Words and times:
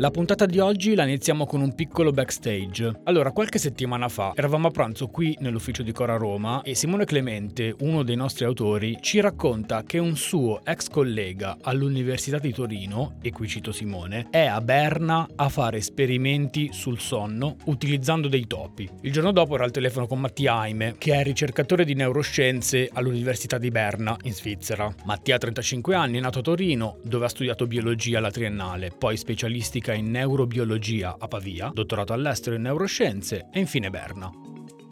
La 0.00 0.10
puntata 0.10 0.46
di 0.46 0.58
oggi 0.58 0.94
la 0.94 1.02
iniziamo 1.02 1.44
con 1.44 1.60
un 1.60 1.74
piccolo 1.74 2.10
backstage. 2.10 3.02
Allora, 3.04 3.32
qualche 3.32 3.58
settimana 3.58 4.08
fa 4.08 4.32
eravamo 4.34 4.68
a 4.68 4.70
pranzo 4.70 5.08
qui 5.08 5.36
nell'ufficio 5.40 5.82
di 5.82 5.92
Cora 5.92 6.16
Roma 6.16 6.62
e 6.62 6.74
Simone 6.74 7.04
Clemente, 7.04 7.74
uno 7.80 8.02
dei 8.02 8.16
nostri 8.16 8.46
autori, 8.46 8.96
ci 9.02 9.20
racconta 9.20 9.82
che 9.82 9.98
un 9.98 10.16
suo 10.16 10.64
ex 10.64 10.88
collega 10.88 11.58
all'Università 11.60 12.38
di 12.38 12.50
Torino, 12.50 13.16
e 13.20 13.30
qui 13.30 13.46
cito 13.46 13.72
Simone, 13.72 14.28
è 14.30 14.46
a 14.46 14.62
Berna 14.62 15.28
a 15.36 15.50
fare 15.50 15.76
esperimenti 15.76 16.70
sul 16.72 16.98
sonno 16.98 17.56
utilizzando 17.66 18.28
dei 18.28 18.46
topi. 18.46 18.88
Il 19.02 19.12
giorno 19.12 19.32
dopo 19.32 19.56
era 19.56 19.64
al 19.64 19.70
telefono 19.70 20.06
con 20.06 20.18
Mattia 20.18 20.54
Aime, 20.60 20.94
che 20.96 21.12
è 21.12 21.22
ricercatore 21.22 21.84
di 21.84 21.92
neuroscienze 21.92 22.88
all'Università 22.90 23.58
di 23.58 23.68
Berna, 23.68 24.16
in 24.22 24.32
Svizzera. 24.32 24.90
Mattia 25.04 25.34
ha 25.34 25.38
35 25.38 25.94
anni, 25.94 26.16
è 26.16 26.20
nato 26.22 26.38
a 26.38 26.42
Torino, 26.42 26.96
dove 27.04 27.26
ha 27.26 27.28
studiato 27.28 27.66
biologia 27.66 28.16
alla 28.16 28.30
triennale, 28.30 28.92
poi 28.96 29.18
specialistica 29.18 29.88
ricerca 29.90 29.94
in 29.94 30.10
neurobiologia 30.10 31.16
a 31.18 31.26
Pavia, 31.26 31.70
dottorato 31.72 32.12
all'estero 32.12 32.56
in 32.56 32.62
neuroscienze 32.62 33.48
e 33.52 33.58
infine 33.58 33.90
Berna. 33.90 34.30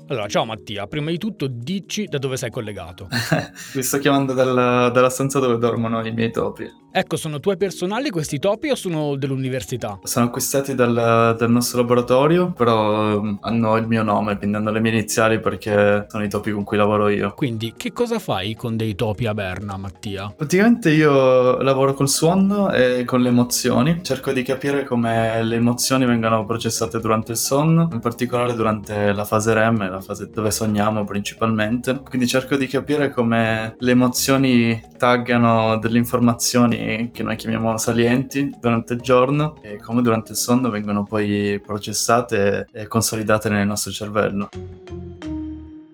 Allora, 0.09 0.27
ciao 0.27 0.45
Mattia, 0.45 0.87
prima 0.87 1.11
di 1.11 1.19
tutto 1.19 1.47
dici 1.49 2.07
da 2.07 2.19
dove 2.19 2.37
sei 2.37 2.51
collegato. 2.51 3.09
Vi 3.75 3.83
sto 3.83 3.99
chiamando 3.99 4.33
dalla, 4.33 4.89
dalla 4.89 5.11
stanza 5.11 5.39
dove 5.39 5.59
dormono 5.59 6.05
i 6.05 6.13
miei 6.13 6.31
topi. 6.31 6.67
Ecco, 6.99 7.15
sono 7.15 7.39
tuoi 7.39 7.57
personali 7.57 8.11
questi 8.11 8.41
topi 8.41 8.71
o 8.71 8.75
sono 8.75 9.15
dell'università? 9.15 10.01
Sono 10.03 10.27
acquistati 10.27 10.75
dal, 10.75 11.37
dal, 11.39 11.49
nostro 11.49 11.79
laboratorio, 11.79 12.51
però 12.51 13.21
um, 13.21 13.39
hanno 13.43 13.77
il 13.77 13.87
mio 13.87 14.03
nome, 14.03 14.37
quindi 14.37 14.57
hanno 14.57 14.73
le 14.73 14.81
mie 14.81 14.91
iniziali 14.91 15.39
perché 15.39 16.07
sono 16.09 16.25
i 16.25 16.29
topi 16.29 16.51
con 16.51 16.65
cui 16.65 16.77
lavoro 16.77 17.09
io. 17.09 17.35
Quindi, 17.37 17.75
che 17.77 17.93
cosa 17.93 18.19
fai 18.19 18.57
con 18.57 18.77
dei 18.77 18.97
topi 18.97 19.27
a 19.27 19.33
Berna, 19.33 19.77
Mattia? 19.77 20.35
Praticamente 20.37 20.91
io 20.91 21.63
lavoro 21.63 21.95
col 21.95 22.09
sonno 22.09 22.73
e 22.73 23.05
con 23.05 23.23
le 23.23 23.29
emozioni. 23.29 24.01
Cerco 24.03 24.33
di 24.33 24.43
capire 24.43 24.83
come 24.83 25.41
le 25.45 25.55
emozioni 25.55 26.05
vengano 26.05 26.45
processate 26.47 26.99
durante 26.99 27.31
il 27.31 27.39
sonno, 27.39 27.89
in 27.93 28.01
particolare 28.01 28.55
durante 28.55 29.12
la 29.12 29.25
fase 29.25 29.55
REM, 29.55 29.89
la 29.89 30.01
fase 30.01 30.31
dove 30.31 30.51
sogniamo 30.51 31.05
principalmente. 31.05 32.03
Quindi 32.09 32.27
cerco 32.27 32.57
di 32.57 32.67
capire 32.67 33.11
come 33.11 33.77
le 33.79 33.91
emozioni 33.93 34.83
taggano 34.97 35.79
delle 35.79 35.99
informazioni 35.99 36.88
che 37.12 37.22
noi 37.22 37.36
chiamiamo 37.36 37.77
salienti 37.77 38.55
durante 38.58 38.94
il 38.94 39.00
giorno 39.00 39.56
e 39.61 39.78
come 39.78 40.03
durante 40.03 40.33
il 40.33 40.39
sonno 40.39 40.70
vengono 40.70 41.05
poi 41.05 41.61
processate 41.64 42.69
e 42.72 42.86
consolidate 42.86 43.48
nel 43.48 43.67
nostro 43.67 43.91
cervello 43.91 44.48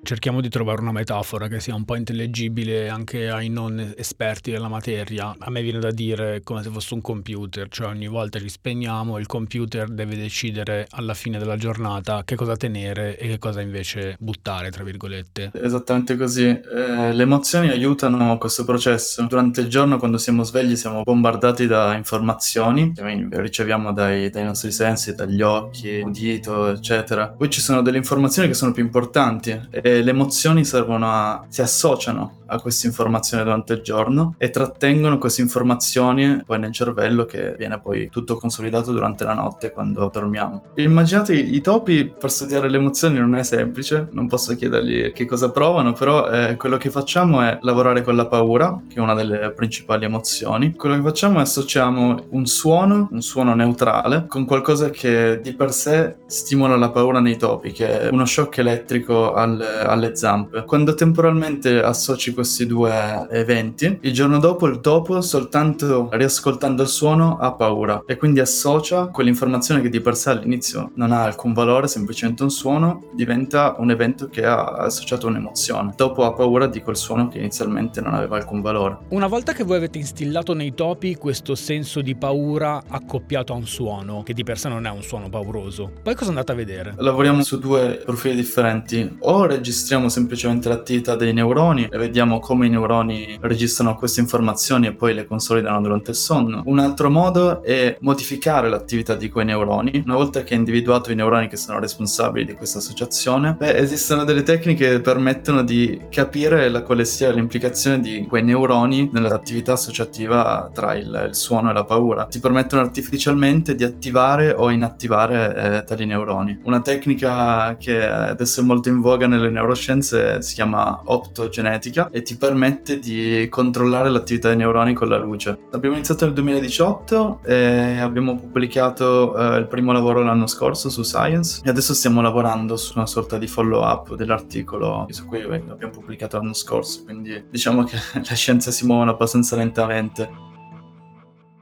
cerchiamo 0.05 0.41
di 0.41 0.49
trovare 0.49 0.81
una 0.81 0.93
metafora 0.93 1.49
che 1.49 1.59
sia 1.59 1.75
un 1.75 1.85
po' 1.85 1.97
intellegibile 1.97 2.89
anche 2.89 3.29
ai 3.31 3.49
non 3.49 3.95
esperti 3.97 4.51
della 4.51 4.69
materia. 4.69 5.35
A 5.37 5.51
me 5.51 5.63
viene 5.63 5.81
da 5.81 5.91
dire 5.91 6.43
come 6.45 6.63
se 6.63 6.71
fosse 6.71 6.95
un 6.95 7.01
computer, 7.01 7.69
cioè 7.69 7.89
ogni 7.89 8.07
volta 8.07 8.39
che 8.39 8.49
spegniamo 8.49 9.19
il 9.19 9.27
computer 9.27 9.89
deve 9.89 10.17
decidere 10.17 10.87
alla 10.91 11.15
fine 11.15 11.39
della 11.39 11.57
giornata 11.57 12.23
che 12.25 12.37
cosa 12.37 12.57
tenere 12.57 13.19
e 13.19 13.29
che 13.29 13.39
cosa 13.39 13.61
invece 13.61 14.17
buttare, 14.21 14.71
tra 14.71 14.85
virgolette. 14.85 15.51
Esattamente 15.55 16.17
così. 16.17 16.45
Eh, 16.47 17.13
le 17.13 17.23
emozioni 17.23 17.71
aiutano 17.71 18.37
questo 18.39 18.65
processo. 18.65 19.23
Durante 19.27 19.63
il 19.63 19.69
giorno 19.69 19.99
quando 19.99 20.19
siamo 20.19 20.43
svegli 20.43 20.77
siamo 20.77 21.03
bombardati 21.03 21.67
da 21.67 21.95
informazioni 21.95 22.93
che 22.93 23.41
riceviamo 23.41 23.93
dai, 23.93 24.29
dai 24.31 24.45
nostri 24.45 24.71
sensi, 24.71 25.15
dagli 25.15 25.41
occhi, 25.41 26.01
udito, 26.05 26.69
eccetera. 26.69 27.29
Poi 27.29 27.49
ci 27.49 27.61
sono 27.61 27.81
delle 27.81 27.97
informazioni 27.97 28.49
che 28.49 28.55
sono 28.55 28.73
più 28.73 28.85
importanti 28.85 29.59
e 29.71 29.94
le 30.03 30.11
emozioni 30.11 30.65
servono 30.65 31.11
a 31.11 31.45
si 31.49 31.63
associano 31.63 32.43
a 32.47 32.61
queste 32.61 32.87
informazioni 32.87 33.43
durante 33.43 33.73
il 33.75 33.81
giorno 33.81 34.35
e 34.39 34.51
trattengono 34.51 35.19
queste 35.19 35.43
informazioni 35.43 36.43
poi 36.45 36.59
nel 36.59 36.73
cervello 36.73 37.25
che 37.25 37.55
viene 37.57 37.81
poi 37.81 38.09
tutto 38.11 38.37
consolidato 38.37 38.93
durante 38.93 39.25
la 39.25 39.35
notte 39.35 39.73
quando 39.73 40.11
dormiamo. 40.13 40.65
Immaginate 40.77 41.35
i 41.35 41.61
topi 41.61 42.07
per 42.07 42.31
studiare 42.31 42.69
le 42.69 42.77
emozioni 42.77 43.19
non 43.19 43.35
è 43.37 43.43
semplice, 43.43 44.09
non 44.13 44.29
posso 44.29 44.55
chiedergli 44.55 45.13
che 45.13 45.27
cosa 45.27 45.51
provano, 45.51 45.93
però 45.93 46.31
eh, 46.31 46.57
quello 46.57 46.77
che 46.77 46.91
facciamo 46.91 47.41
è 47.43 47.59
lavorare 47.63 48.03
con 48.03 48.17
la 48.17 48.27
paura, 48.27 48.81
che 48.89 48.97
è 48.97 49.01
una 49.01 49.15
delle 49.15 49.53
principali 49.53 50.05
emozioni. 50.05 50.75
Quello 50.75 50.97
che 50.97 51.03
facciamo 51.03 51.39
è 51.39 51.43
associamo 51.43 52.27
un 52.31 52.47
suono, 52.47 53.09
un 53.11 53.23
suono 53.23 53.55
neutrale, 53.55 54.27
con 54.29 54.45
qualcosa 54.45 54.91
che 54.91 55.41
di 55.43 55.55
per 55.55 55.73
sé 55.73 56.17
stimola 56.27 56.77
la 56.77 56.91
paura 56.91 57.21
nei 57.21 57.37
topi, 57.37 57.73
che 57.73 58.01
è 58.01 58.09
uno 58.11 58.25
shock 58.25 58.59
elettrico 58.59 59.33
al, 59.33 59.61
alle 59.85 60.17
zampe. 60.17 60.65
Quando 60.65 60.95
temporalmente 60.95 61.83
associ 61.83 62.33
questi 62.33 62.67
due 62.67 63.27
eventi, 63.31 63.99
il 64.01 64.13
giorno 64.13 64.39
dopo 64.39 64.67
il 64.67 64.81
topo 64.81 65.21
soltanto 65.21 66.09
riascoltando 66.13 66.83
il 66.83 66.89
suono 66.89 67.37
ha 67.39 67.53
paura 67.53 68.03
e 68.07 68.17
quindi 68.17 68.41
associa 68.41 69.07
quell'informazione 69.07 69.81
che 69.81 69.89
di 69.89 70.01
per 70.01 70.17
sé 70.17 70.31
all'inizio 70.31 70.91
non 70.95 71.13
ha 71.13 71.23
alcun 71.23 71.53
valore, 71.53 71.89
semplicemente 71.89 72.43
un 72.43 72.51
suono, 72.51 73.11
diventa 73.15 73.77
un 73.79 73.91
evento 73.91 74.29
che 74.29 74.45
ha 74.45 74.65
associato 74.65 75.27
un'emozione. 75.27 75.95
Dopo 75.97 76.25
ha 76.25 76.33
paura 76.33 76.67
di 76.67 76.81
quel 76.81 76.97
suono 76.97 77.29
che 77.29 77.39
inizialmente 77.39 78.01
non 78.01 78.15
aveva 78.15 78.37
alcun 78.37 78.61
valore. 78.61 78.99
Una 79.09 79.27
volta 79.27 79.53
che 79.53 79.65
voi 79.65 79.77
avete 79.77 79.99
instillato 79.99 80.55
nei 80.55 80.75
topi 80.75 81.17
questo 81.17 81.55
senso 81.55 82.01
di 82.01 82.15
paura 82.15 82.83
accoppiato 82.87 83.53
a 83.53 83.57
un 83.57 83.67
suono, 83.67 84.23
che 84.23 84.33
di 84.33 84.45
per 84.45 84.59
sé 84.59 84.69
non 84.69 84.87
è 84.87 84.91
un 84.91 85.03
suono 85.03 85.29
pauroso, 85.29 85.91
poi 86.03 86.15
cosa 86.15 86.31
andate 86.31 86.53
a 86.53 86.55
vedere? 86.55 86.95
Lavoriamo 86.97 87.43
su 87.43 87.59
due 87.59 88.03
profili 88.05 88.35
differenti. 88.35 89.17
O 89.21 89.47
registriamo 89.47 89.73
semplicemente 90.09 90.69
l'attività 90.69 91.17
dei 91.17 91.33
neuroni 91.33 91.89
e 91.91 91.99
vediamo 91.99 92.39
come 92.39 92.67
i 92.67 92.71
neuroni 92.71 93.39
registrano 93.41 93.97
queste 93.97 94.21
informazioni 94.21 94.87
e 94.87 94.93
poi 94.93 95.15
le 95.15 95.27
consolidano 95.27 95.81
durante 95.81 96.11
il 96.11 96.17
sonno. 96.17 96.63
Un 96.67 96.79
altro 96.79 97.11
modo 97.11 97.63
è 97.63 97.97
modificare 98.01 98.69
l'attività 98.69 99.15
di 99.15 99.29
quei 99.29 99.45
neuroni. 99.45 100.03
Una 100.05 100.17
volta 100.17 100.43
che 100.43 100.55
hai 100.55 100.59
individuato 100.59 101.11
i 101.11 101.15
neuroni 101.15 101.49
che 101.49 101.57
sono 101.57 101.79
responsabili 101.79 102.45
di 102.45 102.55
questa 102.55 102.79
associazione, 102.79 103.55
beh, 103.59 103.77
esistono 103.77 104.25
delle 104.25 104.43
tecniche 104.43 104.89
che 104.89 105.01
permettono 105.01 105.63
di 105.63 106.01
capire 106.11 106.69
la, 106.69 106.83
quale 106.83 107.05
sia 107.05 107.31
l'implicazione 107.31 108.01
di 108.01 108.27
quei 108.29 108.43
neuroni 108.43 109.11
nell'attività 109.13 109.73
associativa 109.73 110.71
tra 110.73 110.95
il, 110.95 111.27
il 111.29 111.35
suono 111.35 111.71
e 111.71 111.73
la 111.73 111.85
paura. 111.85 112.27
Ti 112.27 112.41
permettono 112.41 112.83
artificialmente 112.83 113.75
di 113.75 113.85
attivare 113.85 114.53
o 114.53 114.71
inattivare 114.71 115.79
eh, 115.79 115.85
tali 115.85 116.07
neuroni. 116.07 116.61
Una 116.65 116.81
tecnica 116.81 117.77
che 117.79 118.07
adesso 118.07 118.61
è 118.61 118.65
molto 118.65 118.89
in 118.89 119.01
voga 119.01 119.27
nelle 119.27 119.51
neuroscienze 119.65 120.43
si 120.43 120.55
chiama 120.55 121.01
optogenetica 121.05 122.09
e 122.11 122.23
ti 122.23 122.37
permette 122.37 122.99
di 122.99 123.47
controllare 123.51 124.11
l'attività 124.11 124.49
dei 124.49 124.59
neuroni 124.59 124.93
con 124.95 125.09
la 125.09 125.19
luce. 125.19 125.59
Abbiamo 125.73 125.97
iniziato 125.97 126.27
nel 126.27 126.35
2018 126.35 127.41
e 127.45 127.99
abbiamo 127.99 128.37
pubblicato 128.37 129.37
eh, 129.37 129.59
il 129.59 129.67
primo 129.67 129.93
lavoro 129.93 130.23
l'anno 130.23 130.47
scorso 130.47 130.89
su 130.91 131.03
Science 131.03 131.63
e 131.65 131.71
adesso 131.71 131.95
stiamo 131.95 132.21
lavorando 132.21 132.77
su 132.77 132.93
una 132.97 133.07
sorta 133.07 133.39
di 133.39 133.47
follow 133.47 133.83
up 133.83 134.15
dell'articolo 134.15 135.07
su 135.09 135.27
cui 135.27 135.43
abbiamo 135.43 135.93
pubblicato 135.93 136.37
l'anno 136.37 136.53
scorso, 136.53 137.05
quindi 137.05 137.45
diciamo 137.51 137.85
che 137.85 137.97
le 138.15 138.35
scienze 138.35 138.71
si 138.71 138.87
muovono 138.87 139.11
abbastanza 139.11 139.57
lentamente. 139.57 140.53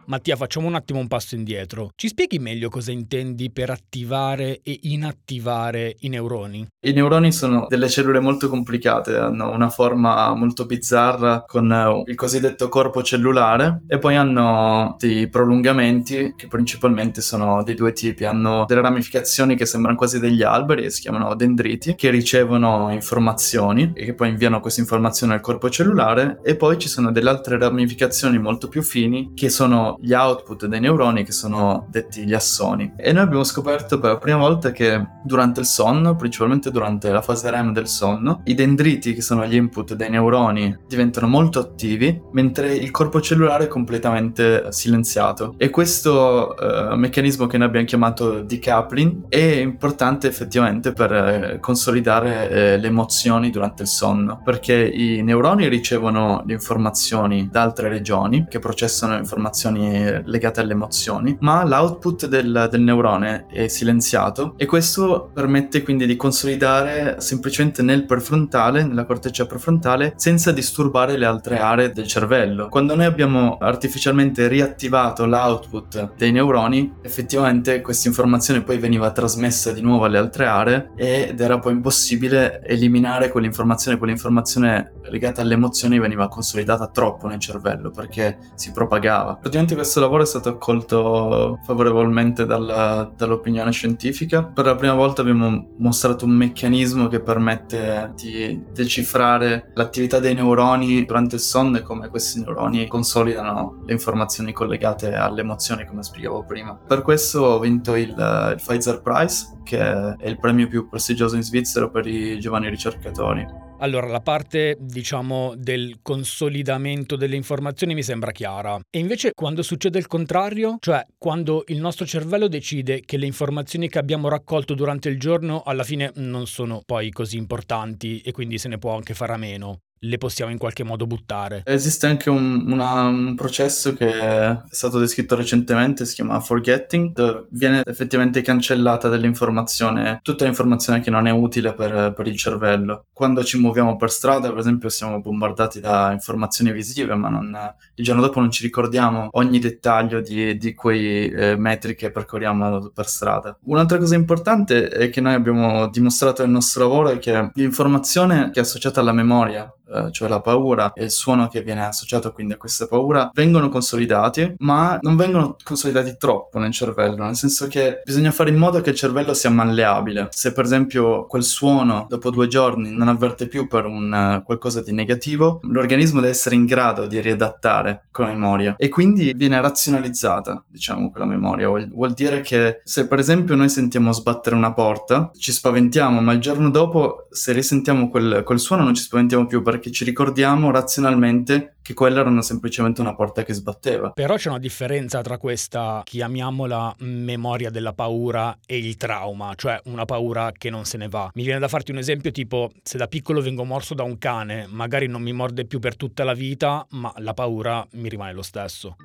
Mattia, 0.07 0.35
facciamo 0.35 0.67
un 0.67 0.75
attimo 0.75 0.99
un 0.99 1.07
passo 1.07 1.37
indietro. 1.37 1.91
Ci 1.95 2.09
spieghi 2.09 2.41
meglio 2.41 2.69
cosa 2.69 2.91
intendi 2.91 3.53
per 3.53 3.71
attivare 3.71 4.61
e 4.63 4.81
inattivare 4.83 5.95
i 6.01 6.09
neuroni? 6.09 6.67
I 6.85 6.93
neuroni 6.93 7.31
sono 7.31 7.67
delle 7.69 7.89
cellule 7.89 8.19
molto 8.19 8.49
complicate, 8.49 9.17
hanno 9.17 9.53
una 9.53 9.71
forma 9.71 10.35
molto 10.35 10.67
bizzarra 10.67 11.45
con 11.47 11.71
eh, 11.71 12.03
il 12.11 12.17
cosiddetto 12.17 12.69
corpo 12.69 13.03
cellulare 13.03 13.83
e 13.87 13.99
poi 13.99 14.17
hanno 14.17 14.97
dei 14.99 15.29
prolungamenti 15.29 16.35
che 16.37 16.49
principalmente 16.49 17.21
sono 17.21 17.63
di 17.63 17.75
due 17.75 17.93
tipi. 17.93 18.25
Hanno 18.25 18.65
delle 18.67 18.81
ramificazioni 18.81 19.55
che 19.55 19.67
sembrano 19.67 19.97
quasi 19.97 20.19
degli 20.19 20.43
alberi 20.43 20.85
e 20.85 20.91
si 20.91 21.03
chiamano 21.03 21.35
dendriti 21.37 21.95
che 21.95 22.11
ricevono 22.11 22.91
informazioni 22.93 23.93
e 23.95 24.05
che 24.05 24.15
poi 24.15 24.31
inviano 24.31 24.59
queste 24.59 24.81
informazioni 24.81 25.33
al 25.33 25.41
corpo 25.41 25.71
cellulare 25.71 26.41
e 26.43 26.57
poi 26.57 26.77
ci 26.79 26.89
sono 26.89 27.13
delle 27.13 27.31
altre 27.31 27.57
ramificazioni 27.57 28.39
molto 28.39 28.67
più 28.67 28.83
fini 28.83 29.31
che 29.35 29.49
sono 29.49 29.92
gli 30.01 30.13
output 30.13 30.67
dei 30.67 30.81
neuroni 30.81 31.25
che 31.25 31.33
sono 31.33 31.87
detti 31.91 32.25
gli 32.25 32.35
assoni. 32.35 32.93
E 32.97 33.13
noi 33.13 33.23
abbiamo 33.23 33.45
scoperto 33.45 33.99
per 33.99 34.13
la 34.13 34.19
prima 34.19 34.39
volta 34.39 34.73
che 34.73 35.05
durante 35.25 35.61
il 35.61 35.67
sonno, 35.67 36.17
principalmente 36.17 36.71
durante 36.71 37.11
la 37.11 37.23
fase 37.23 37.51
REM 37.51 37.73
del 37.73 37.89
sonno, 37.89 38.43
i 38.45 38.55
dendriti, 38.55 39.15
che 39.15 39.23
sono 39.23 39.47
gli 39.47 39.55
input 39.55 39.95
dei 39.95 40.11
neuroni, 40.11 40.77
diventano 40.87 41.27
molto 41.27 41.59
attivi, 41.59 42.21
mentre 42.33 42.75
il 42.75 42.91
corpo 42.91 43.21
cellulare 43.21 43.65
è 43.65 43.69
completamente 43.69 44.71
silenziato. 44.71 45.55
E 45.57 45.71
questo 45.71 46.57
eh, 46.57 46.97
meccanismo 46.97 47.47
che 47.47 47.59
noi 47.59 47.67
abbiamo 47.69 47.87
chiamato 47.87 48.43
decoupling 48.43 49.29
è 49.29 49.37
importante 49.37 50.27
effettivamente 50.27 50.93
per 50.93 51.13
eh, 51.13 51.59
consolidare 51.61 52.51
eh, 52.51 52.79
le 52.79 52.87
emozioni 52.87 53.51
durante 53.51 53.83
il 53.83 53.89
sonno, 53.89 54.41
perché 54.45 54.75
i 54.75 55.23
neuroni 55.23 55.69
ricevono 55.69 56.43
le 56.47 56.53
informazioni 56.53 57.49
da 57.51 57.63
altre 57.63 57.89
regioni 57.89 58.47
che 58.49 58.59
processano 58.59 59.17
informazioni 59.17 59.82
legate 60.25 60.61
alle 60.61 60.73
emozioni, 60.73 61.37
ma 61.41 61.65
l'output 61.65 62.27
del, 62.27 62.69
del 62.71 62.81
neurone 62.81 63.47
è 63.49 63.69
silenziato 63.69 64.55
e 64.57 64.67
questo 64.67 65.31
permette 65.33 65.83
quindi 65.83 66.07
di 66.07 66.17
consolidare 66.17 67.17
semplicemente 67.21 67.83
nel 67.83 68.05
prefrontale, 68.05 68.85
nella 68.85 69.05
corteccia 69.05 69.47
prefrontale, 69.47 70.15
senza 70.17 70.53
disturbare 70.53 71.17
le 71.17 71.27
altre 71.27 71.59
aree 71.59 71.93
del 71.93 72.07
cervello. 72.07 72.69
Quando 72.69 72.95
noi 72.95 73.07
abbiamo 73.07 73.57
artificialmente 73.59 74.49
riattivato 74.49 75.27
l'output 75.27 76.15
dei 76.17 76.33
neuroni, 76.33 76.95
effettivamente 77.03 77.81
questa 77.81 78.09
informazione 78.09 78.63
poi 78.63 78.79
veniva 78.79 79.11
trasmessa 79.11 79.73
di 79.73 79.81
nuovo 79.81 80.05
alle 80.05 80.19
altre 80.19 80.47
aree 80.47 80.91
ed 80.97 81.41
era 81.41 81.59
poi 81.59 81.73
impossibile 81.73 82.63
eliminare 82.65 83.31
quell'informazione, 83.31 83.99
quell'informazione 83.99 84.93
legata 85.11 85.43
alle 85.43 85.55
emozioni 85.55 85.99
veniva 85.99 86.29
consolidata 86.29 86.89
troppo 86.89 87.27
nel 87.27 87.39
cervello 87.39 87.91
perché 87.91 88.39
si 88.55 88.73
propagava. 88.73 89.37
Praticamente 89.37 89.72
questo 89.75 90.01
lavoro 90.01 90.23
è 90.23 90.27
stato 90.27 90.49
accolto 90.49 91.59
favorevolmente 91.65 92.47
dalla, 92.47 93.11
dall'opinione 93.17 93.71
scientifica. 93.73 94.45
Per 94.45 94.65
la 94.65 94.75
prima 94.75 94.95
volta 94.95 95.23
abbiamo 95.23 95.69
mostrato 95.79 96.25
un 96.25 96.33
meccanismo 96.33 97.09
che 97.09 97.21
permette 97.21 98.13
di 98.17 98.63
decifrare 98.73 99.71
l'attività 99.75 100.19
dei 100.19 100.35
neuroni 100.35 101.05
durante 101.05 101.37
il 101.37 101.41
sonno 101.41 101.79
e 101.79 101.83
come 101.83 102.09
questi 102.09 102.41
neuroni 102.41 102.87
consolidano 102.87 103.83
le 103.85 103.93
informazioni 103.93 104.53
collegate 104.53 105.15
alle 105.15 105.41
emozioni, 105.41 105.87
come 105.87 106.03
spiegavo 106.03 106.45
prima. 106.45 106.75
Per 106.75 107.03
questo 107.03 107.41
ho 107.41 107.59
vinto 107.59 107.95
il, 107.95 108.09
il 108.09 108.55
Pfizer 108.57 109.01
Prize, 109.03 109.61
che 109.63 109.79
è 109.79 110.29
il 110.29 110.39
premio 110.39 110.69
più 110.69 110.89
prestigioso 110.89 111.37
in 111.37 111.43
Svizzera 111.43 111.89
per 111.89 112.07
i 112.07 112.39
giovani 112.39 112.69
ricercatori. 112.69 113.71
Allora, 113.83 114.07
la 114.07 114.21
parte, 114.21 114.77
diciamo, 114.79 115.55
del 115.57 115.99
consolidamento 116.03 117.17
delle 117.17 117.35
informazioni 117.35 117.95
mi 117.95 118.05
sembra 118.05 118.31
chiara. 118.31 118.79
E 118.89 118.99
invece 119.01 119.33
quando 119.35 119.63
succede 119.63 119.99
il 119.99 120.07
contrario, 120.07 120.77
cioè 120.79 121.05
quando 121.19 121.65
il 121.67 121.81
nostro 121.81 122.07
cervello 122.07 122.47
decide 122.47 123.01
che 123.01 123.17
le 123.17 123.27
informazioni 123.27 123.89
che 123.89 123.99
abbiamo 123.99 124.29
raccolto 124.29 124.75
durante 124.75 125.09
il 125.09 125.19
giorno 125.19 125.63
alla 125.63 125.83
fine 125.83 126.13
non 126.15 126.47
sono 126.47 126.81
poi 126.87 127.11
così 127.11 127.37
importanti 127.39 128.21
e 128.21 128.31
quindi 128.31 128.57
se 128.57 128.69
ne 128.69 128.79
può 128.79 128.95
anche 128.95 129.15
fare 129.15 129.33
a 129.33 129.37
meno 129.37 129.81
le 130.05 130.19
possiamo 130.19 130.51
in 130.51 130.59
qualche 130.59 130.85
modo 130.85 131.07
buttare. 131.07 131.63
Esiste 131.65 132.07
anche 132.07 132.31
un, 132.31 132.65
una, 132.71 133.05
un, 133.05 133.35
processo 133.35 133.95
che 133.95 134.11
è 134.11 134.61
stato 134.69 134.99
descritto 134.99 135.37
recentemente, 135.37 136.05
si 136.05 136.15
chiama 136.15 136.41
forgetting, 136.41 137.47
viene 137.51 137.83
effettivamente 137.85 138.41
cancellata 138.43 139.09
dell'informazione, 139.09 140.21
tutta 140.23 140.45
l'informazione 140.45 141.01
che 141.01 141.11
non 141.11 141.27
è 141.27 141.31
utile 141.31 141.75
per, 141.75 142.13
per, 142.15 142.27
il 142.27 142.37
cervello. 142.37 143.07
Quando 143.13 143.45
ci 143.45 143.59
muoviamo 143.59 143.97
per 143.97 144.11
strada, 144.11 144.49
per 144.49 144.59
esempio, 144.59 144.89
siamo 144.89 145.21
bombardati 145.21 145.81
da 145.81 146.11
informazioni 146.13 146.73
visive, 146.73 147.15
ma 147.15 147.29
non, 147.29 147.57
il 147.95 148.05
giorno 148.05 148.23
dopo 148.23 148.41
non 148.41 148.51
ci 148.51 148.63
ricordiamo 148.63 149.29
ogni 149.33 149.59
dettaglio 149.59 150.21
di, 150.21 150.57
di 150.57 150.75
quei 150.75 151.31
eh, 151.31 151.57
metri 151.57 151.95
che 151.95 152.11
percorriamo 152.11 152.91
per 152.93 153.07
strada. 153.07 153.57
Un'altra 153.65 153.99
cosa 153.99 154.17
importante 154.17 154.89
è 154.89 155.11
che 155.11 155.21
noi 155.21 155.35
abbiamo 155.35 155.89
dimostrato 155.89 156.43
nel 156.43 156.51
nostro 156.51 156.83
lavoro 156.83 157.11
è 157.11 157.19
che 157.19 157.51
l'informazione 157.55 158.51
che 158.51 158.61
è 158.61 158.63
associata 158.63 159.01
alla 159.01 159.13
memoria 159.13 159.73
eh, 159.93 160.11
cioè 160.13 160.29
la 160.29 160.41
paura 160.41 160.93
e 160.93 161.05
il 161.05 161.11
suono 161.11 161.49
che 161.49 161.63
viene 161.63 161.85
associato 161.85 162.33
quindi 162.33 162.55
a 162.55 162.57
questa 162.57 162.87
paura, 162.87 163.31
vengono 163.35 163.69
consolidati, 163.69 164.55
ma 164.59 164.99
non 165.01 165.17
vengono 165.17 165.57
consolidati 165.63 166.17
troppo 166.19 166.59
nel 166.59 166.73
cervello, 166.73 167.25
nel 167.25 167.37
senso 167.37 167.67
che 167.67 168.03
bisogna 168.05 168.31
fare 168.31 168.51
in 168.51 168.57
modo 168.57 168.81
che 168.81 168.91
il 168.91 168.97
cervello 168.97 169.35
sia 169.35 169.51
malleabile. 169.51 170.29
Se 170.31 170.53
per 170.53 170.65
esempio 170.65 171.27
quel 171.27 171.43
suono 171.43 172.07
dopo 172.09 172.31
due 172.31 172.47
giorni 172.47 172.91
non 172.91 173.09
avverte 173.09 173.47
più 173.47 173.67
per 173.67 173.87
un 173.87 174.39
uh, 174.39 174.43
qualcosa 174.43 174.83
di 174.83 174.93
negativo, 174.93 175.61
l'organismo 175.65 176.21
deve 176.21 176.33
essere 176.33 176.55
in 176.55 176.65
grado 176.65 177.07
di 177.07 177.21
riadattare 177.21 178.05
con 178.11 178.27
la 178.27 178.33
memoria 178.33 178.75
e 178.77 178.89
quindi 178.89 179.33
viene 179.35 179.61
razionalizzata, 179.61 180.65
diciamo, 180.67 181.11
quella 181.11 181.27
memoria. 181.27 181.69
Vuol, 181.69 181.89
vuol 181.89 182.13
dire 182.13 182.41
che 182.41 182.81
se 182.85 183.07
per 183.07 183.19
esempio 183.19 183.55
noi 183.55 183.69
sentiamo 183.69 184.13
sbattere 184.13 184.57
una 184.57 184.73
porta, 184.73 185.31
ci 185.37 185.53
spaventiamo, 185.53 186.21
ma 186.21 186.33
il 186.33 186.41
giorno 186.41 186.71
dopo 186.71 187.27
se 187.31 187.53
risentiamo 187.53 188.09
quel, 188.09 188.43
quel 188.45 188.59
suono 188.59 188.85
non 188.85 188.95
ci 188.95 189.03
spaventiamo 189.03 189.47
più 189.47 189.63
perché 189.63 189.82
ci 189.91 190.05
ricordiamo 190.05 190.71
razionalmente 190.71 191.77
che 191.83 191.95
quella 191.95 192.21
era 192.21 192.43
semplicemente 192.43 193.01
una 193.01 193.15
porta 193.15 193.43
che 193.43 193.53
sbatteva. 193.53 194.11
Però 194.11 194.37
c'è 194.37 194.49
una 194.49 194.59
differenza 194.59 195.21
tra 195.21 195.39
questa, 195.39 196.03
chiamiamola 196.05 196.95
memoria 196.99 197.71
della 197.71 197.93
paura 197.93 198.57
e 198.65 198.79
il 198.79 198.97
trauma, 198.97 199.53
cioè 199.57 199.81
una 199.85 200.05
paura 200.05 200.53
che 200.57 200.71
non 200.71 200.85
se 200.85 200.97
ne 200.97 201.09
va. 201.09 201.31
Mi 201.35 201.43
viene 201.43 201.59
da 201.59 201.69
farti 201.69 201.91
un 201.91 201.99
esempio 201.99 202.31
tipo 202.31 202.71
se 202.83 202.99
da 202.99 203.07
piccolo 203.07 203.41
vengo 203.41 203.65
morso 203.65 203.95
da 203.95 204.03
un 204.03 204.19
cane, 204.19 204.67
magari 204.69 205.07
non 205.07 205.23
mi 205.23 205.33
morde 205.33 205.65
più 205.65 205.79
per 205.81 205.97
tutta 205.97 206.25
la 206.25 206.35
vita, 206.35 206.87
ma 206.91 207.13
la 207.17 207.35
paura 207.35 207.87
mi 207.93 208.09
rimane 208.09 208.33
lo 208.33 208.43
stesso. 208.43 208.97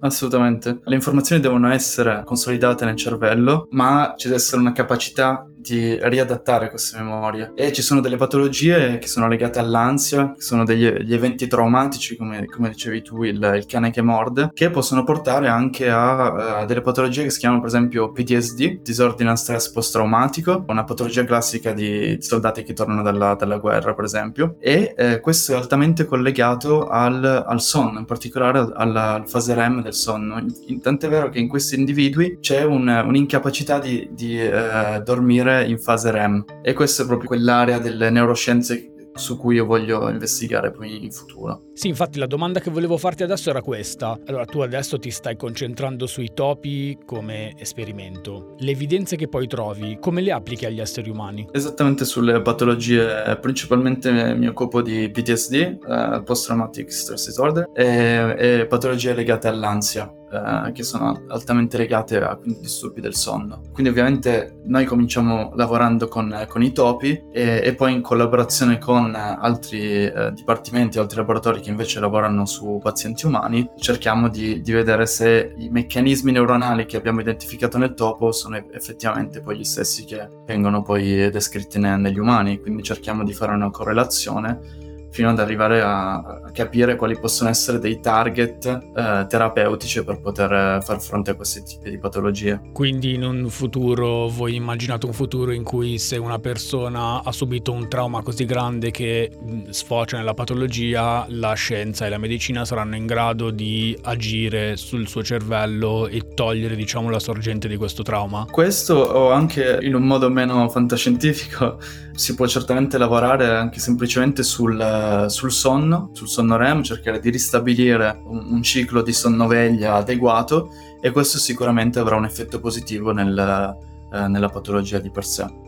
Assolutamente. 0.00 0.80
Le 0.84 0.94
informazioni 0.94 1.42
devono 1.42 1.70
essere 1.72 2.22
consolidate 2.24 2.84
nel 2.84 2.96
cervello, 2.96 3.66
ma 3.70 4.14
ci 4.16 4.28
deve 4.28 4.38
essere 4.38 4.60
una 4.60 4.72
capacità 4.72 5.44
di 5.74 5.98
riadattare 6.00 6.70
queste 6.70 6.98
memorie. 6.98 7.52
E 7.54 7.72
ci 7.72 7.82
sono 7.82 8.00
delle 8.00 8.16
patologie 8.16 8.98
che 8.98 9.06
sono 9.06 9.28
legate 9.28 9.58
all'ansia, 9.58 10.34
che 10.34 10.42
sono 10.42 10.64
degli 10.64 11.12
eventi 11.12 11.46
traumatici, 11.46 12.16
come, 12.16 12.46
come 12.46 12.70
dicevi 12.70 13.02
tu, 13.02 13.22
il, 13.22 13.52
il, 13.56 13.66
cane 13.66 13.90
che 13.90 14.02
morde, 14.02 14.50
che 14.52 14.70
possono 14.70 15.04
portare 15.04 15.48
anche 15.48 15.88
a, 15.90 16.60
a, 16.60 16.64
delle 16.64 16.80
patologie 16.80 17.24
che 17.24 17.30
si 17.30 17.38
chiamano 17.38 17.60
per 17.60 17.68
esempio 17.70 18.12
PTSD, 18.12 18.80
disordine 18.82 19.36
stress 19.36 19.70
post-traumatico, 19.70 20.64
una 20.68 20.84
patologia 20.84 21.24
classica 21.24 21.72
di 21.72 22.16
soldati 22.20 22.62
che 22.62 22.72
tornano 22.72 23.02
dalla, 23.02 23.34
dalla 23.34 23.58
guerra, 23.58 23.94
per 23.94 24.04
esempio. 24.04 24.56
E 24.58 24.94
eh, 24.96 25.20
questo 25.20 25.52
è 25.52 25.56
altamente 25.56 26.04
collegato 26.04 26.86
al, 26.88 27.44
al 27.46 27.60
sonno, 27.60 27.98
in 27.98 28.04
particolare 28.04 28.58
alla, 28.58 28.72
alla 28.74 29.22
fase 29.26 29.54
REM 29.54 29.82
del 29.82 29.94
sonno. 29.94 30.44
Tant'è 30.80 31.08
vero 31.08 31.28
che 31.28 31.38
in 31.38 31.48
questi 31.48 31.76
individui 31.76 32.38
c'è 32.40 32.64
un, 32.64 32.88
un'incapacità 32.88 33.78
di, 33.78 34.08
di 34.12 34.40
eh, 34.40 35.00
dormire 35.04 35.57
in 35.62 35.78
fase 35.78 36.10
REM 36.10 36.44
e 36.62 36.72
questa 36.72 37.02
è 37.02 37.06
proprio 37.06 37.28
quell'area 37.28 37.78
delle 37.78 38.10
neuroscienze 38.10 38.92
su 39.18 39.36
cui 39.36 39.56
io 39.56 39.66
voglio 39.66 40.08
investigare 40.08 40.70
poi 40.70 41.04
in 41.04 41.10
futuro. 41.10 41.62
Sì, 41.74 41.88
infatti 41.88 42.18
la 42.18 42.26
domanda 42.26 42.60
che 42.60 42.70
volevo 42.70 42.96
farti 42.96 43.22
adesso 43.24 43.50
era 43.50 43.60
questa. 43.60 44.18
Allora, 44.26 44.44
tu 44.44 44.60
adesso 44.60 44.98
ti 44.98 45.10
stai 45.10 45.36
concentrando 45.36 46.06
sui 46.06 46.30
topi 46.32 46.98
come 47.04 47.52
esperimento. 47.58 48.54
Le 48.58 48.70
evidenze 48.70 49.16
che 49.16 49.28
poi 49.28 49.46
trovi, 49.46 49.98
come 50.00 50.20
le 50.20 50.32
applichi 50.32 50.64
agli 50.66 50.80
esseri 50.80 51.10
umani? 51.10 51.48
Esattamente 51.52 52.04
sulle 52.04 52.40
patologie, 52.40 53.36
principalmente 53.40 54.34
mi 54.34 54.46
occupo 54.46 54.80
di 54.80 55.10
PTSD, 55.10 55.54
eh, 55.54 56.22
Post 56.24 56.46
Traumatic 56.46 56.92
Stress 56.92 57.26
Disorder, 57.26 57.70
e, 57.74 58.34
e 58.38 58.66
patologie 58.66 59.14
legate 59.14 59.48
all'ansia 59.48 60.12
eh, 60.30 60.72
che 60.72 60.82
sono 60.82 61.24
altamente 61.28 61.76
legate 61.78 62.18
a 62.18 62.38
disturbi 62.42 63.00
del 63.00 63.14
sonno. 63.14 63.62
Quindi 63.72 63.90
ovviamente 63.90 64.60
noi 64.64 64.84
cominciamo 64.84 65.52
lavorando 65.54 66.08
con, 66.08 66.46
con 66.48 66.62
i 66.62 66.72
topi 66.72 67.22
e, 67.32 67.60
e, 67.64 67.74
poi 67.74 67.94
in 67.94 68.02
collaborazione 68.02 68.78
con 68.78 69.14
altri 69.14 70.04
eh, 70.04 70.32
dipartimenti, 70.34 70.98
altri 70.98 71.16
laboratori 71.16 71.60
che 71.60 71.70
invece 71.70 72.00
lavorano 72.00 72.44
su 72.44 72.78
pazienti 72.82 73.26
umani, 73.26 73.70
cerchiamo 73.78 74.28
di, 74.28 74.60
di, 74.60 74.72
vedere 74.72 75.06
se 75.06 75.54
i 75.56 75.68
meccanismi 75.70 76.32
neuronali 76.32 76.86
che 76.86 76.96
abbiamo 76.96 77.20
identificato 77.20 77.78
nel 77.78 77.94
topo 77.94 78.32
sono 78.32 78.56
effettivamente 78.72 79.40
poi 79.40 79.58
gli 79.58 79.64
stessi 79.64 80.04
che 80.04 80.28
vengono 80.44 80.82
poi 80.82 81.30
descritti 81.30 81.78
ne, 81.78 81.96
negli 81.96 82.18
umani, 82.18 82.60
quindi 82.60 82.82
cerchiamo 82.82 83.24
di 83.24 83.32
fare 83.32 83.52
una 83.52 83.70
correlazione 83.70 84.86
fino 85.10 85.30
ad 85.30 85.38
arrivare 85.38 85.80
a, 85.80 86.14
a 86.16 86.50
capire 86.52 86.96
quali 86.96 87.18
possono 87.18 87.50
essere 87.50 87.78
dei 87.78 88.00
target 88.00 88.66
eh, 88.66 89.26
terapeutici 89.28 90.04
per 90.04 90.20
poter 90.20 90.52
eh, 90.52 90.80
far 90.82 91.00
fronte 91.00 91.30
a 91.30 91.34
questi 91.34 91.62
tipi 91.62 91.90
di 91.90 91.98
patologie. 91.98 92.60
Quindi 92.72 93.14
in 93.14 93.24
un 93.24 93.48
futuro, 93.48 94.28
voi 94.28 94.54
immaginate 94.54 95.06
un 95.06 95.12
futuro 95.12 95.52
in 95.52 95.62
cui 95.62 95.98
se 95.98 96.16
una 96.16 96.38
persona 96.38 97.22
ha 97.22 97.32
subito 97.32 97.72
un 97.72 97.88
trauma 97.88 98.22
così 98.22 98.44
grande 98.44 98.90
che 98.90 99.30
sfocia 99.70 100.16
nella 100.16 100.34
patologia, 100.34 101.26
la 101.28 101.54
scienza 101.54 102.06
e 102.06 102.08
la 102.08 102.18
medicina 102.18 102.64
saranno 102.64 102.96
in 102.96 103.06
grado 103.06 103.50
di 103.50 103.96
agire 104.02 104.76
sul 104.76 105.08
suo 105.08 105.22
cervello 105.22 106.06
e 106.08 106.34
togliere 106.34 106.76
diciamo 106.76 107.10
la 107.10 107.18
sorgente 107.18 107.68
di 107.68 107.76
questo 107.76 108.02
trauma? 108.02 108.46
Questo 108.50 108.94
o 108.94 109.30
anche 109.30 109.78
in 109.82 109.94
un 109.94 110.02
modo 110.02 110.30
meno 110.30 110.68
fantascientifico 110.68 111.78
si 112.12 112.34
può 112.34 112.46
certamente 112.46 112.98
lavorare 112.98 113.46
anche 113.46 113.78
semplicemente 113.78 114.42
sul 114.42 114.76
sul, 114.98 115.30
sul, 115.30 115.52
sonno, 115.52 116.10
sul 116.12 116.28
sonno 116.28 116.56
REM, 116.56 116.82
cercare 116.82 117.20
di 117.20 117.30
ristabilire 117.30 118.20
un, 118.24 118.52
un 118.52 118.62
ciclo 118.62 119.02
di 119.02 119.12
sonnoveglia 119.12 119.94
adeguato 119.94 120.70
e 121.00 121.10
questo 121.10 121.38
sicuramente 121.38 121.98
avrà 121.98 122.16
un 122.16 122.24
effetto 122.24 122.60
positivo 122.60 123.12
nel, 123.12 123.76
eh, 124.12 124.28
nella 124.28 124.48
patologia 124.48 124.98
di 124.98 125.10
per 125.10 125.24
sé. 125.24 125.67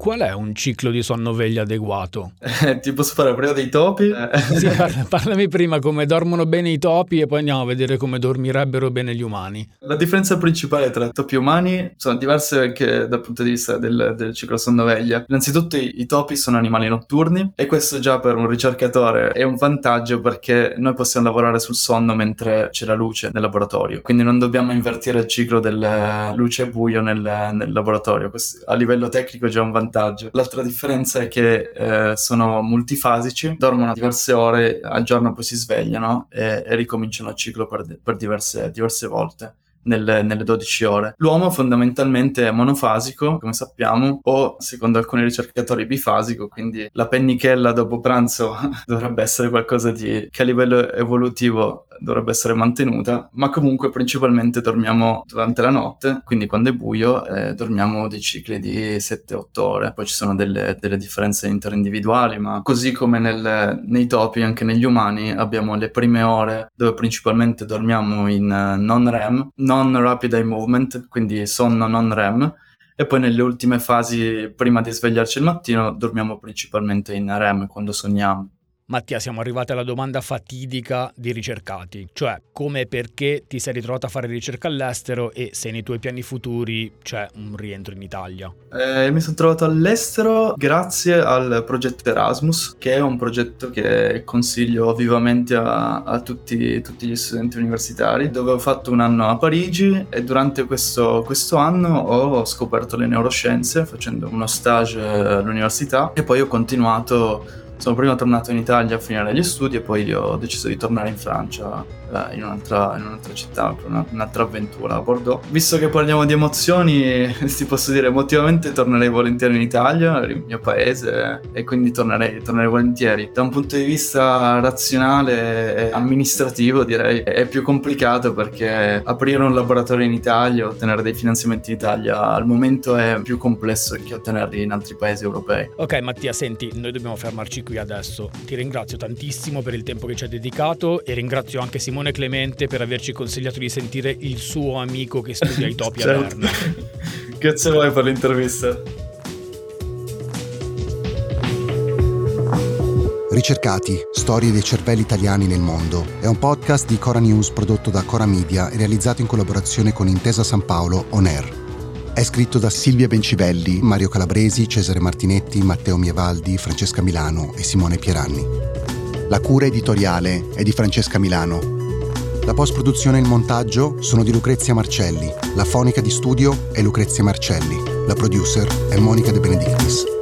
Qual 0.00 0.20
è 0.20 0.32
un 0.32 0.54
ciclo 0.54 0.90
di 0.90 1.02
sonno-veglia 1.02 1.60
adeguato? 1.60 2.32
Eh, 2.62 2.80
ti 2.80 2.92
posso 2.94 3.12
fare 3.14 3.34
prima 3.34 3.52
dei 3.52 3.68
topi? 3.68 4.08
Eh. 4.08 4.38
Sì, 4.56 4.66
parla, 4.68 5.04
parlami 5.06 5.48
prima 5.48 5.78
come 5.78 6.06
dormono 6.06 6.46
bene 6.46 6.70
i 6.70 6.78
topi 6.78 7.20
e 7.20 7.26
poi 7.26 7.40
andiamo 7.40 7.60
a 7.60 7.64
vedere 7.66 7.98
come 7.98 8.18
dormirebbero 8.18 8.90
bene 8.90 9.14
gli 9.14 9.20
umani. 9.20 9.66
La 9.80 9.96
differenza 9.96 10.38
principale 10.38 10.88
tra 10.88 11.10
topi 11.10 11.34
e 11.34 11.38
umani 11.38 11.92
sono 11.96 12.16
diverse 12.16 12.60
anche 12.60 13.08
dal 13.08 13.20
punto 13.20 13.42
di 13.42 13.50
vista 13.50 13.76
del, 13.76 14.14
del 14.16 14.34
ciclo 14.34 14.56
sonno-veglia. 14.56 15.24
Innanzitutto 15.28 15.76
i, 15.76 16.00
i, 16.00 16.06
topi 16.06 16.34
sono 16.34 16.56
animali 16.56 16.88
notturni 16.88 17.52
e 17.54 17.66
questo 17.66 17.98
già 17.98 18.20
per 18.20 18.36
un 18.36 18.46
ricercatore 18.48 19.32
è 19.32 19.42
un 19.42 19.56
vantaggio 19.56 20.22
perché 20.22 20.76
noi 20.78 20.94
possiamo 20.94 21.26
lavorare 21.26 21.58
sul 21.60 21.74
sonno 21.74 22.14
mentre 22.14 22.68
c'è 22.70 22.86
la 22.86 22.94
luce 22.94 23.28
nel 23.34 23.42
laboratorio, 23.42 24.00
quindi 24.00 24.22
non 24.22 24.38
dobbiamo 24.38 24.72
invertire 24.72 25.18
il 25.18 25.26
ciclo 25.26 25.60
della 25.60 26.32
luce 26.34 26.62
e 26.62 26.70
buio 26.70 27.02
nel, 27.02 27.20
nel 27.20 27.70
laboratorio. 27.70 28.30
Questo, 28.30 28.64
a 28.64 28.74
livello 28.74 29.10
tecnico 29.10 29.44
è 29.44 29.50
già 29.50 29.60
un 29.60 29.70
vantaggio 29.70 29.88
vantaggio. 29.90 30.30
L'altra 30.32 30.62
differenza 30.62 31.20
è 31.20 31.28
che 31.28 31.72
eh, 31.74 32.16
sono 32.16 32.62
multifasici, 32.62 33.56
dormono 33.58 33.92
diverse 33.92 34.32
ore 34.32 34.80
al 34.82 35.02
giorno, 35.02 35.32
poi 35.32 35.44
si 35.44 35.56
svegliano 35.56 36.28
e, 36.30 36.62
e 36.64 36.74
ricominciano 36.76 37.30
il 37.30 37.36
ciclo 37.36 37.66
per, 37.66 37.98
per 38.02 38.16
diverse, 38.16 38.70
diverse 38.70 39.06
volte 39.08 39.54
nelle, 39.82 40.22
nelle 40.22 40.44
12 40.44 40.84
ore. 40.84 41.14
L'uomo 41.18 41.50
fondamentalmente 41.50 42.46
è 42.46 42.50
monofasico, 42.50 43.38
come 43.38 43.52
sappiamo, 43.52 44.20
o 44.22 44.56
secondo 44.58 44.98
alcuni 44.98 45.22
ricercatori 45.22 45.86
bifasico, 45.86 46.48
quindi 46.48 46.88
la 46.92 47.08
pennichella 47.08 47.72
dopo 47.72 48.00
pranzo 48.00 48.56
dovrebbe 48.86 49.22
essere 49.22 49.48
qualcosa 49.48 49.90
di, 49.90 50.28
che 50.30 50.42
a 50.42 50.44
livello 50.44 50.92
evolutivo 50.92 51.86
dovrebbe 52.00 52.30
essere 52.30 52.54
mantenuta, 52.54 53.28
ma 53.34 53.50
comunque 53.50 53.90
principalmente 53.90 54.60
dormiamo 54.60 55.24
durante 55.26 55.62
la 55.62 55.70
notte, 55.70 56.22
quindi 56.24 56.46
quando 56.46 56.70
è 56.70 56.72
buio 56.72 57.26
eh, 57.26 57.54
dormiamo 57.54 58.08
dei 58.08 58.20
cicli 58.20 58.58
di 58.58 58.96
7-8 58.96 59.60
ore. 59.60 59.92
Poi 59.92 60.06
ci 60.06 60.14
sono 60.14 60.34
delle, 60.34 60.76
delle 60.80 60.96
differenze 60.96 61.48
interindividuali, 61.48 62.38
ma 62.38 62.62
così 62.62 62.92
come 62.92 63.18
nel, 63.18 63.82
nei 63.86 64.06
topi, 64.06 64.42
anche 64.42 64.64
negli 64.64 64.84
umani, 64.84 65.32
abbiamo 65.32 65.76
le 65.76 65.90
prime 65.90 66.22
ore 66.22 66.70
dove 66.74 66.94
principalmente 66.94 67.64
dormiamo 67.64 68.28
in 68.28 68.44
uh, 68.44 68.80
non 68.80 69.10
REM, 69.10 69.50
non 69.56 70.00
rapid 70.00 70.32
eye 70.32 70.44
movement, 70.44 71.08
quindi 71.08 71.46
sonno 71.46 71.86
non 71.86 72.12
REM, 72.12 72.54
e 72.96 73.06
poi 73.06 73.20
nelle 73.20 73.40
ultime 73.40 73.78
fasi, 73.78 74.52
prima 74.54 74.82
di 74.82 74.90
svegliarci 74.90 75.38
il 75.38 75.44
mattino, 75.44 75.90
dormiamo 75.90 76.38
principalmente 76.38 77.14
in 77.14 77.34
REM 77.34 77.66
quando 77.66 77.92
sogniamo. 77.92 78.48
Mattia, 78.90 79.20
siamo 79.20 79.38
arrivati 79.38 79.70
alla 79.70 79.84
domanda 79.84 80.20
fatidica 80.20 81.12
di 81.14 81.30
ricercati, 81.30 82.08
cioè 82.12 82.42
come 82.50 82.80
e 82.80 82.86
perché 82.86 83.44
ti 83.46 83.60
sei 83.60 83.74
ritrovato 83.74 84.06
a 84.06 84.08
fare 84.08 84.26
ricerca 84.26 84.66
all'estero 84.66 85.30
e 85.30 85.50
se 85.52 85.70
nei 85.70 85.84
tuoi 85.84 86.00
piani 86.00 86.22
futuri 86.22 86.94
c'è 87.00 87.28
un 87.36 87.54
rientro 87.54 87.94
in 87.94 88.02
Italia. 88.02 88.52
Eh, 88.72 89.12
mi 89.12 89.20
sono 89.20 89.36
trovato 89.36 89.64
all'estero 89.64 90.54
grazie 90.56 91.20
al 91.20 91.62
progetto 91.64 92.08
Erasmus, 92.10 92.74
che 92.80 92.94
è 92.94 92.98
un 92.98 93.16
progetto 93.16 93.70
che 93.70 94.24
consiglio 94.24 94.92
vivamente 94.92 95.54
a, 95.54 96.02
a 96.02 96.20
tutti, 96.20 96.80
tutti, 96.80 97.06
gli 97.06 97.14
studenti 97.14 97.58
universitari, 97.58 98.28
dove 98.28 98.50
ho 98.50 98.58
fatto 98.58 98.90
un 98.90 98.98
anno 98.98 99.28
a 99.28 99.36
Parigi 99.36 100.06
e 100.10 100.24
durante 100.24 100.64
questo, 100.64 101.22
questo 101.24 101.58
anno 101.58 101.96
ho 101.96 102.44
scoperto 102.44 102.96
le 102.96 103.06
neuroscienze 103.06 103.86
facendo 103.86 104.28
uno 104.28 104.48
stage 104.48 105.00
all'università 105.00 106.10
e 106.12 106.24
poi 106.24 106.40
ho 106.40 106.48
continuato 106.48 107.68
sono 107.80 107.94
prima 107.94 108.14
tornato 108.14 108.50
in 108.50 108.58
Italia 108.58 108.96
a 108.96 108.98
finire 108.98 109.34
gli 109.34 109.42
studi 109.42 109.76
e 109.76 109.80
poi 109.80 110.12
ho 110.12 110.36
deciso 110.36 110.68
di 110.68 110.76
tornare 110.76 111.08
in 111.08 111.16
Francia 111.16 111.82
eh, 112.12 112.34
in, 112.34 112.42
un'altra, 112.42 112.94
in, 112.96 113.06
un'altra, 113.06 113.32
città, 113.32 113.72
per 113.72 113.86
una, 113.86 114.04
un'altra 114.10 114.42
avventura 114.42 114.96
a 114.96 115.00
Bordeaux. 115.00 115.42
Visto 115.48 115.78
che 115.78 115.88
parliamo 115.88 116.24
di 116.24 116.32
emozioni, 116.32 117.34
ti 117.56 117.64
posso 117.64 117.92
dire 117.92 118.08
emotivamente 118.08 118.72
tornerei 118.72 119.08
volentieri 119.08 119.56
in 119.56 119.62
Italia, 119.62 120.18
il 120.20 120.42
mio 120.46 120.58
paese, 120.58 121.40
e 121.52 121.64
quindi 121.64 121.90
tornerei, 121.90 122.42
tornerei 122.42 122.68
volentieri. 122.68 123.30
Da 123.32 123.42
un 123.42 123.48
punto 123.48 123.76
di 123.76 123.84
vista 123.84 124.60
razionale 124.60 125.88
e 125.88 125.90
amministrativo 125.92 126.84
direi 126.84 127.20
è 127.20 127.46
più 127.46 127.62
complicato 127.62 128.34
perché 128.34 129.00
aprire 129.02 129.42
un 129.42 129.54
laboratorio 129.54 130.04
in 130.04 130.12
Italia, 130.12 130.66
ottenere 130.66 131.02
dei 131.02 131.14
finanziamenti 131.14 131.70
in 131.70 131.76
Italia 131.76 132.20
al 132.20 132.46
momento 132.46 132.96
è 132.96 133.20
più 133.22 133.38
complesso 133.38 133.96
che 134.04 134.14
ottenerli 134.14 134.62
in 134.62 134.72
altri 134.72 134.96
paesi 134.96 135.24
europei. 135.24 135.70
Ok 135.76 136.00
Mattia, 136.00 136.32
senti, 136.32 136.70
noi 136.74 136.92
dobbiamo 136.92 137.16
fermarci 137.16 137.62
qui 137.62 137.69
adesso. 137.78 138.30
Ti 138.44 138.54
ringrazio 138.56 138.98
tantissimo 138.98 139.62
per 139.62 139.74
il 139.74 139.82
tempo 139.82 140.06
che 140.06 140.16
ci 140.16 140.24
hai 140.24 140.30
dedicato 140.30 141.04
e 141.04 141.14
ringrazio 141.14 141.60
anche 141.60 141.78
Simone 141.78 141.98
Simone 142.00 142.12
Clemente 142.12 142.66
per 142.66 142.80
averci 142.80 143.12
consigliato 143.12 143.58
di 143.58 143.68
sentire 143.68 144.14
il 144.18 144.38
suo 144.38 144.76
amico 144.76 145.20
che 145.20 145.34
studia 145.34 145.66
i 145.66 145.74
topi 145.74 146.00
certo. 146.00 146.20
a 146.20 146.26
Berna. 146.28 146.50
Grazie 147.38 147.70
a 147.70 147.72
voi 147.72 147.90
per 147.90 148.04
l'intervista. 148.04 148.80
Ricercati, 153.30 153.98
storie 154.12 154.50
dei 154.50 154.62
cervelli 154.62 155.02
italiani 155.02 155.46
nel 155.46 155.60
mondo 155.60 156.04
è 156.20 156.26
un 156.26 156.38
podcast 156.38 156.86
di 156.86 156.98
Cora 156.98 157.20
News 157.20 157.50
prodotto 157.50 157.90
da 157.90 158.02
Cora 158.02 158.26
Media 158.26 158.70
e 158.70 158.76
realizzato 158.76 159.20
in 159.20 159.26
collaborazione 159.26 159.92
con 159.92 160.08
Intesa 160.08 160.42
San 160.42 160.64
Paolo 160.64 161.06
On 161.10 161.26
Air. 161.26 161.59
È 162.20 162.24
scritto 162.24 162.58
da 162.58 162.68
Silvia 162.68 163.08
Bencivelli, 163.08 163.80
Mario 163.80 164.10
Calabresi, 164.10 164.68
Cesare 164.68 165.00
Martinetti, 165.00 165.62
Matteo 165.62 165.96
Mievaldi, 165.96 166.58
Francesca 166.58 167.00
Milano 167.00 167.54
e 167.54 167.62
Simone 167.62 167.96
Pieranni. 167.96 168.46
La 169.30 169.40
cura 169.40 169.64
editoriale 169.64 170.50
è 170.52 170.62
di 170.62 170.72
Francesca 170.72 171.18
Milano 171.18 171.78
la 172.44 172.54
post-produzione 172.54 173.18
e 173.18 173.20
il 173.20 173.28
montaggio 173.28 174.02
sono 174.02 174.24
di 174.24 174.32
Lucrezia 174.32 174.74
Marcelli. 174.74 175.32
La 175.54 175.64
fonica 175.64 176.00
di 176.00 176.10
studio 176.10 176.72
è 176.72 176.82
Lucrezia 176.82 177.22
Marcelli. 177.22 177.80
La 178.06 178.14
producer 178.14 178.66
è 178.88 178.96
Monica 178.96 179.30
De 179.30 179.38
Benedictis. 179.38 180.19